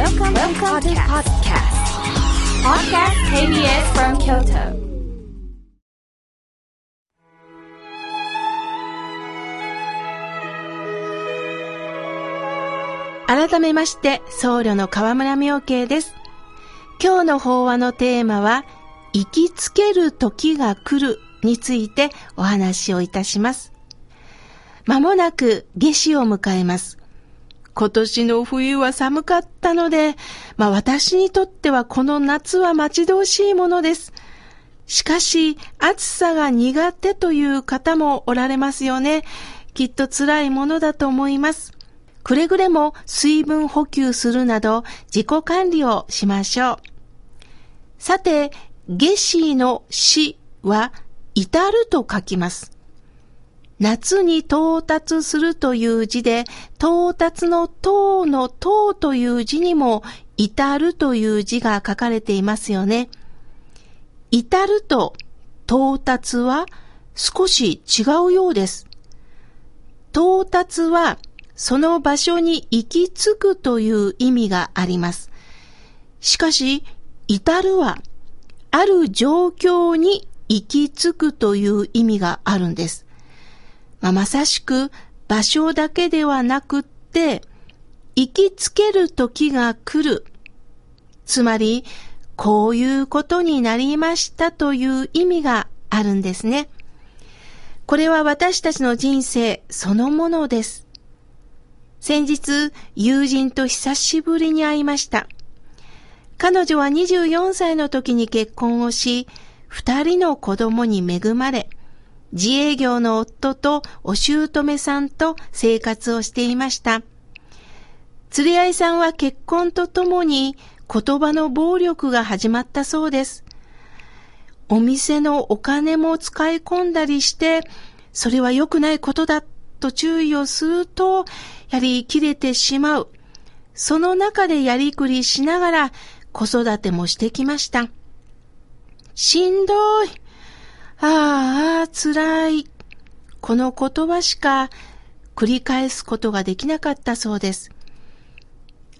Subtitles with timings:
[0.00, 1.76] Welcome, Welcome to podcast.
[2.64, 4.72] Podcast KBS from Kyoto.
[13.26, 16.14] 改めまして、僧侶の河村明慶です。
[16.98, 18.64] 今日の法話のテーマは、
[19.12, 22.08] 生きつける時が来るについて
[22.38, 23.74] お話をいたします。
[24.86, 26.99] まもなく夏至を迎えます。
[27.74, 30.16] 今年の冬は寒かったので、
[30.56, 34.12] まあ私にとってはこの夏は待ち遠しいものです。
[34.86, 39.22] しかし、暑さが苦手という方もおられますよね。
[39.72, 41.72] きっと辛いものだと思います。
[42.22, 46.76] くれぐれも水分補給するなど自己管理をしましょう。
[47.98, 48.50] さて、
[48.88, 50.92] 夏至の死は
[51.34, 52.79] 至ると書きます。
[53.80, 56.44] 夏に到達するという字で、
[56.76, 60.02] 到達の到の到という字にも
[60.36, 63.08] 至るという字が書かれていますよね。
[64.30, 65.14] 至ると
[65.66, 66.66] 到達は
[67.14, 68.86] 少し違うようです。
[70.12, 71.18] 到達は
[71.56, 75.30] その場所に行き着くという意味があります。
[76.20, 76.84] しかし、
[77.28, 77.98] 至るは、
[78.70, 83.06] ある状況に行き着くという意味があるんです。
[84.00, 84.90] まあ、まさしく
[85.28, 87.42] 場所だけではなくって、
[88.16, 90.24] 行きつける時が来る。
[91.24, 91.84] つまり、
[92.36, 96.68] こういうことになりましたという意味があるんですね。
[97.86, 100.86] これは私たちの人生そのものです。
[102.00, 105.26] 先日、友人と久しぶりに会いました。
[106.38, 109.28] 彼女は24歳の時に結婚をし、
[109.66, 111.68] 二人の子供に恵まれ、
[112.32, 117.02] 自営業の夫とお姑さんと生活をしていました。
[118.30, 120.56] 釣り合いさんは結婚とともに
[120.92, 123.44] 言葉の暴力が始まったそうです。
[124.68, 127.62] お店のお金も使い込んだりして、
[128.12, 129.42] それは良くないことだ
[129.80, 131.24] と注意をすると、
[131.70, 133.08] やり切れてしまう。
[133.74, 135.92] その中でやりくりしながら
[136.32, 137.88] 子育てもしてきました。
[139.14, 140.08] しんどい。
[141.02, 142.66] ああ、辛い。
[143.40, 144.68] この言葉しか
[145.34, 147.70] 繰り返すことができなかったそうです。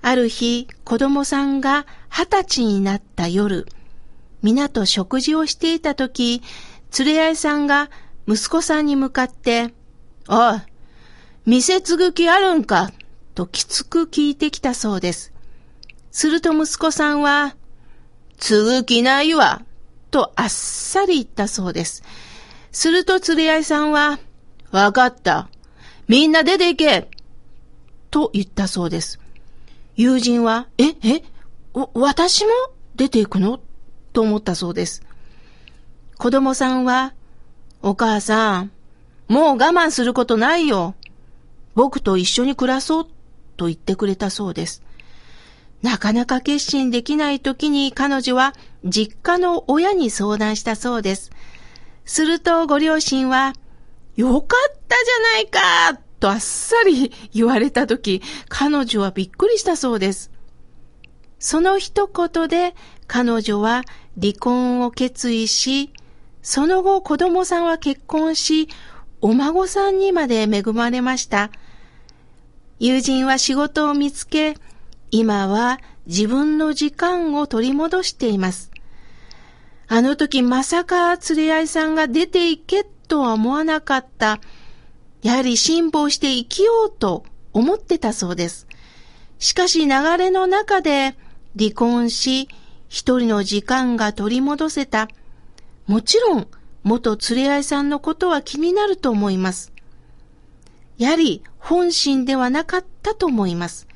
[0.00, 3.66] ある日、子供さんが二十歳になった夜、
[4.42, 6.42] 皆と食事をしていたとき、
[6.98, 7.90] 連れ合いさんが
[8.26, 9.74] 息子さんに向かって、
[10.26, 10.60] おい、
[11.44, 12.92] 店継ぐ気あるんか？
[13.34, 15.34] ときつく聞いてきたそうです。
[16.10, 17.54] すると息子さんは、
[18.38, 19.62] 継ぐ気ないわ、
[20.10, 22.02] とあっさり言ったそうです。
[22.72, 24.18] すると連れ合いさんは、
[24.70, 25.48] わかった。
[26.08, 27.08] みんな出て行け
[28.10, 29.20] と言ったそうです。
[29.96, 31.22] 友人は、え、え、
[31.94, 32.50] 私も？
[32.96, 33.60] 出て行くの？
[34.12, 35.02] と思ったそうです。
[36.18, 37.14] 子供さんは、
[37.82, 38.72] お母さん、
[39.28, 40.94] もう我慢することないよ。
[41.74, 43.06] 僕と一緒に暮らそう
[43.56, 44.82] と言ってくれたそうです。
[45.82, 48.54] なかなか決心できない時に彼女は
[48.84, 51.30] 実家の親に相談したそうです。
[52.04, 53.54] するとご両親は、
[54.16, 55.46] よかったじゃない
[55.94, 60.30] かとあっさり言われた時、彼女はびっくりしたそうです。
[61.38, 62.74] その一言で
[63.06, 63.82] 彼女は
[64.20, 65.92] 離婚を決意し、
[66.42, 68.68] その後子供さんは結婚し、
[69.22, 71.50] お孫さんにまで恵まれました。
[72.78, 74.56] 友人は仕事を見つけ、
[75.10, 78.70] 今は自分の時間を取り戻しています。
[79.88, 84.40] あの時まさか連れ合いさんが出て行けとは思わなかった。
[85.22, 88.68] やはり辛抱して生きようと思ってたそうです。
[89.38, 91.16] しかし流れの中で
[91.58, 92.48] 離婚し、
[92.88, 95.08] 一人の時間が取り戻せた。
[95.86, 96.46] もちろん、
[96.84, 99.72] 元連れ合いさんのことは気になると思います。
[100.98, 103.89] やはり本心ではなかったと思います。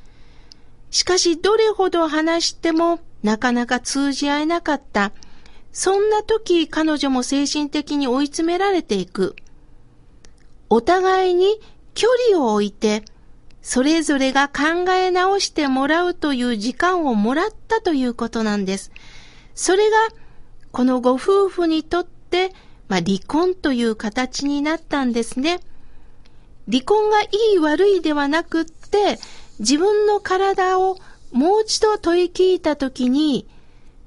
[0.95, 5.11] しかしどれほど話してもなかなか通じ合えなかった。
[5.73, 9.35] そんな時彼女も精神的に追い詰められていく。
[10.71, 11.61] お互いに
[11.95, 13.05] 距離を置いて、
[13.61, 18.93] それぞれが考え直してもらうという時間をもらったということなんです。
[19.57, 19.97] それが、
[20.71, 22.53] このご夫婦にとって、
[22.87, 25.59] まあ、離婚という形になったんですね。
[26.71, 29.19] 離婚がいい悪いではなくって、
[29.59, 30.99] 自分の体を
[31.33, 33.47] もう一度問い聞いたときに、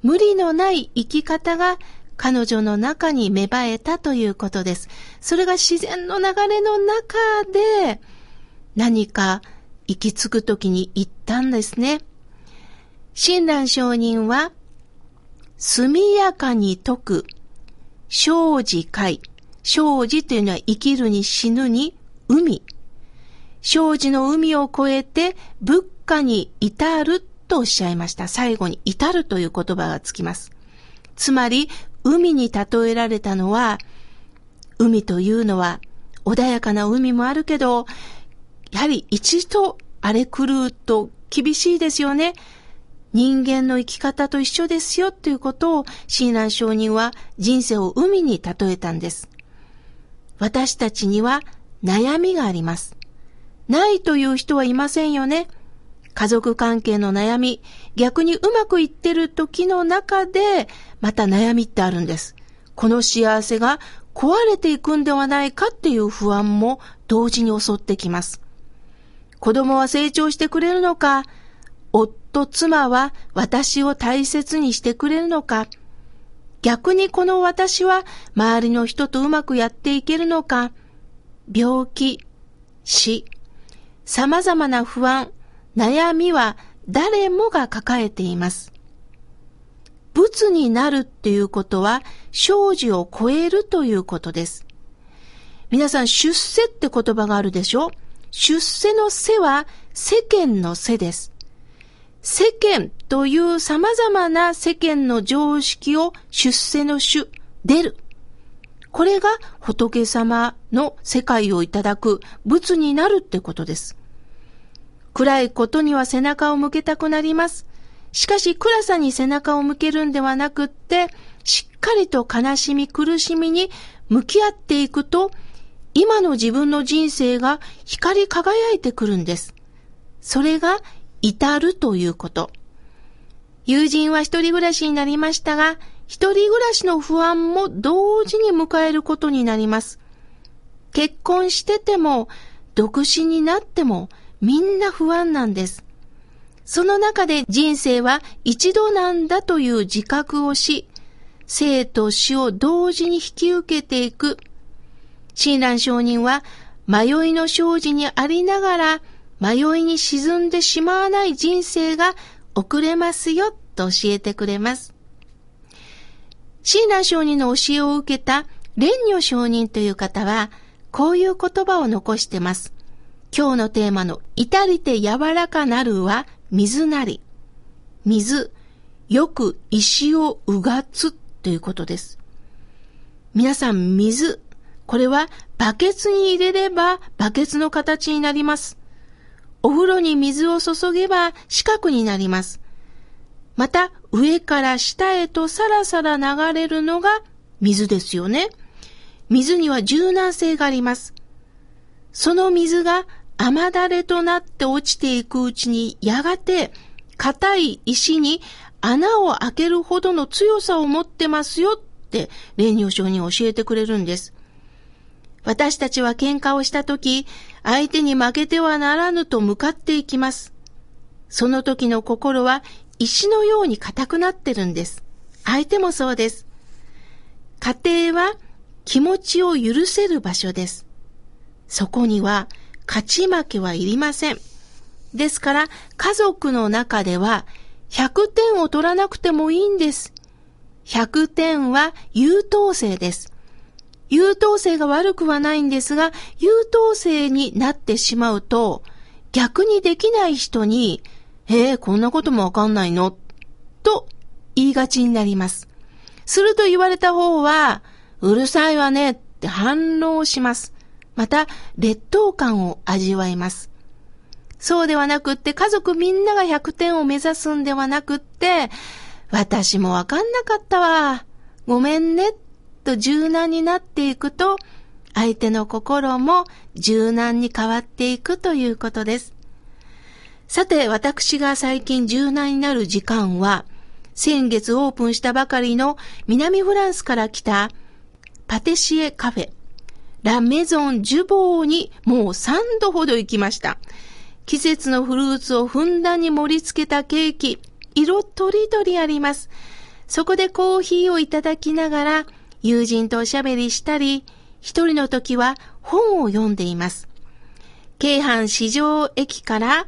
[0.03, 1.77] 無理のない生き方が
[2.17, 4.89] 彼女の中に芽生えたということです。
[5.21, 7.17] それが自然の流れの中
[7.51, 7.99] で
[8.75, 9.41] 何か
[9.87, 12.01] 行き着くときに言ったんですね。
[13.13, 14.51] 親鸞上人は、
[15.57, 17.25] 速やかに説く、
[18.09, 19.21] 生死会。
[19.63, 21.97] 生死というのは生きるに死ぬに
[22.27, 22.61] 海。
[23.61, 28.27] 生死の海を越えて仏家に至るとおっしゃいました。
[28.27, 30.51] 最後に至るという言葉がつきます。
[31.15, 31.69] つまり、
[32.03, 33.79] 海に例えられたのは、
[34.77, 35.81] 海というのは
[36.23, 37.85] 穏やかな海もあるけど、
[38.71, 42.33] やはり一度荒れ狂うと厳しいですよね。
[43.13, 49.29] 人間の生き方と一緒ですよということを親鸞上人は人生を海に例えたんです。
[50.39, 51.41] 私たちには
[51.83, 52.95] 悩みがあります。
[53.67, 55.47] ないという人はいませんよね。
[56.13, 57.61] 家族関係の悩み、
[57.95, 60.67] 逆にうまくいってる時の中で、
[60.99, 62.35] また悩みってあるんです。
[62.75, 63.79] この幸せが
[64.15, 68.41] 壊れていくんではないかっていう不安も同時に襲ってきます。
[69.39, 71.23] 子供は成長してくれるのか、
[71.93, 75.67] 夫、妻は私を大切にしてくれるのか、
[76.63, 78.03] 逆にこの私は
[78.35, 80.71] 周りの人とうまくやっていけるのか、
[81.53, 82.19] 病気、
[82.83, 83.25] 死、
[84.07, 85.31] 様々な不安、
[85.75, 86.55] 悩みは
[86.87, 88.71] 誰もが抱えています。
[90.13, 92.01] 仏になるっていうことは、
[92.31, 94.65] 生死を超えるということです。
[95.71, 97.91] 皆さん、出世って言葉があるでしょ？
[98.31, 101.33] 出世の世は世間の世です。
[102.21, 107.29] 世間という様々な世間の常識を出世の主、
[107.65, 107.97] 出る。
[108.89, 113.96] これが仏様の世界をいただく仏になるってことです。
[115.17, 117.65] 暗いことには背中を向けたくなります。
[118.11, 121.07] しかし暗さに背中を向けるんではなくって、
[121.43, 123.71] しっかりと悲しみ苦しみに
[124.09, 125.31] 向き合っていくと、
[125.95, 129.55] 今の自分の人生が光り輝いてくるんです。
[130.21, 130.81] それが
[131.23, 132.51] 至るということ。
[133.65, 139.99] 友人は一人暮らしになりましたが、一人暮らしの不安も同時に迎えることになります。
[140.93, 142.27] 結婚してても、
[142.75, 144.09] 独身になっても、
[144.41, 145.83] みんな不安なんです。
[146.65, 150.87] その中で人生は一度なんだという自覚をし、
[151.45, 154.37] 生と死を同時に引き受けていく。
[155.33, 156.43] 親鸞上人は
[156.87, 159.01] 迷いの生じにありながら
[159.39, 162.15] 迷いに沈んでしまわない人生が
[162.53, 164.93] 送れますよと教えてくれます。
[166.63, 168.45] 親鸞上人の教えを受けた
[168.75, 170.51] 蓮如上人という方は
[170.91, 172.73] こういう言葉を残してます。
[173.35, 177.21] 今日のテーマの至りて柔らかなるは水なり。
[178.05, 178.51] 水、
[179.09, 182.19] よく石をうがつということです。
[183.33, 184.41] 皆さん、水。
[184.85, 185.27] これは
[185.57, 188.77] バケツに入れればバケツの形になります。
[189.61, 192.61] お風呂に水を注げば四角になります。
[193.55, 197.21] また、上から下へとさらさら流れるのが
[197.59, 198.49] 水ですよね。
[199.29, 201.13] 水には柔軟性があります。
[202.13, 203.05] その水が
[203.37, 206.71] 雨だれとなって落ちていくうちにやがて
[207.17, 208.41] 硬い石に
[208.81, 214.33] 穴を開けるほどの強さを持ってますよって霊尿症に教えてくれるんです。
[215.43, 217.25] 私たちは喧嘩をしたとき、
[217.63, 220.53] 相手に負けてはならぬと向かっていきます。
[221.29, 222.63] その時の心は
[222.99, 225.03] 石のように硬くなってるんです。
[225.45, 226.45] 相手もそうです。
[227.59, 228.35] 家庭は
[228.83, 230.85] 気持ちを許せる場所です。
[231.67, 232.47] そこには
[232.87, 234.39] 勝ち負けはいりません。
[235.13, 235.67] ですから、
[235.97, 237.45] 家族の中では
[237.89, 240.13] 100点を取らなくてもいいんです。
[240.85, 243.33] 100点は優等生です。
[244.09, 248.83] 優等生が悪くはないんですが、優等生になってしまうと、
[249.33, 251.03] 逆にできない人に、
[251.45, 253.17] へえ、こんなこともわかんないの？
[253.83, 254.07] と
[254.55, 255.67] 言いがちになります。
[256.25, 257.83] すると言われた方は、
[258.21, 260.73] うるさいわねって反論します。
[261.17, 261.47] また
[261.77, 263.69] 劣等感を味わいます。
[264.59, 268.69] そうではなくって家族みんなが100点を目指すんではなくって、
[269.31, 271.25] 私もわかんなかったわ。
[271.65, 272.31] ごめんね。
[272.83, 274.57] と柔軟になっていくと、
[275.13, 276.45] 相手の心も
[276.75, 279.33] 柔軟に変わっていくということです。
[280.47, 283.65] さて、私が最近柔軟になる時間は、
[284.13, 285.97] 先月オープンしたばかりの
[286.27, 287.69] 南フランスから来た
[288.47, 289.56] パティシエカフェ
[290.23, 293.77] ラメゾン・ジュボーにもう3度ほど行きました。
[294.45, 297.59] 季節のフルーツをふんだんに盛り付けたケーキ、
[297.95, 299.49] 色とりどりあります。
[300.07, 302.25] そこでコーヒーをいただきながら、
[302.61, 304.23] 友人とおしゃべりしたり、
[304.61, 307.07] 一人の時は本を読んでいます。
[307.99, 309.85] 京阪市場駅から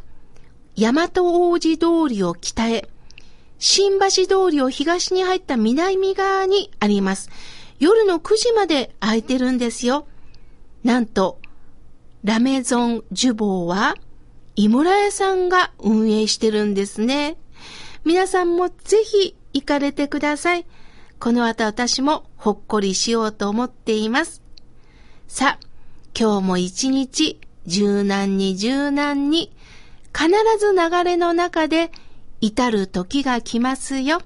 [0.76, 2.90] 大和王子通りを北へ、
[3.60, 7.30] 新橋通りを東に入った南側にあります。
[7.80, 10.06] 夜の9時まで開いてるんですよ。
[10.84, 11.40] なんと、
[12.24, 13.96] ラメゾン・ジュボーは、
[14.56, 17.38] 井村屋さんが運営してるんですね。
[18.06, 20.66] 皆さんもぜひ行かれてください。
[21.20, 24.42] この後私もほっこりしようと思っています。
[25.28, 25.68] さあ、
[26.18, 29.52] 今日も一日柔軟に柔軟に
[30.14, 31.92] 必ず流れの中で
[32.42, 34.22] 至る時が来ますよ。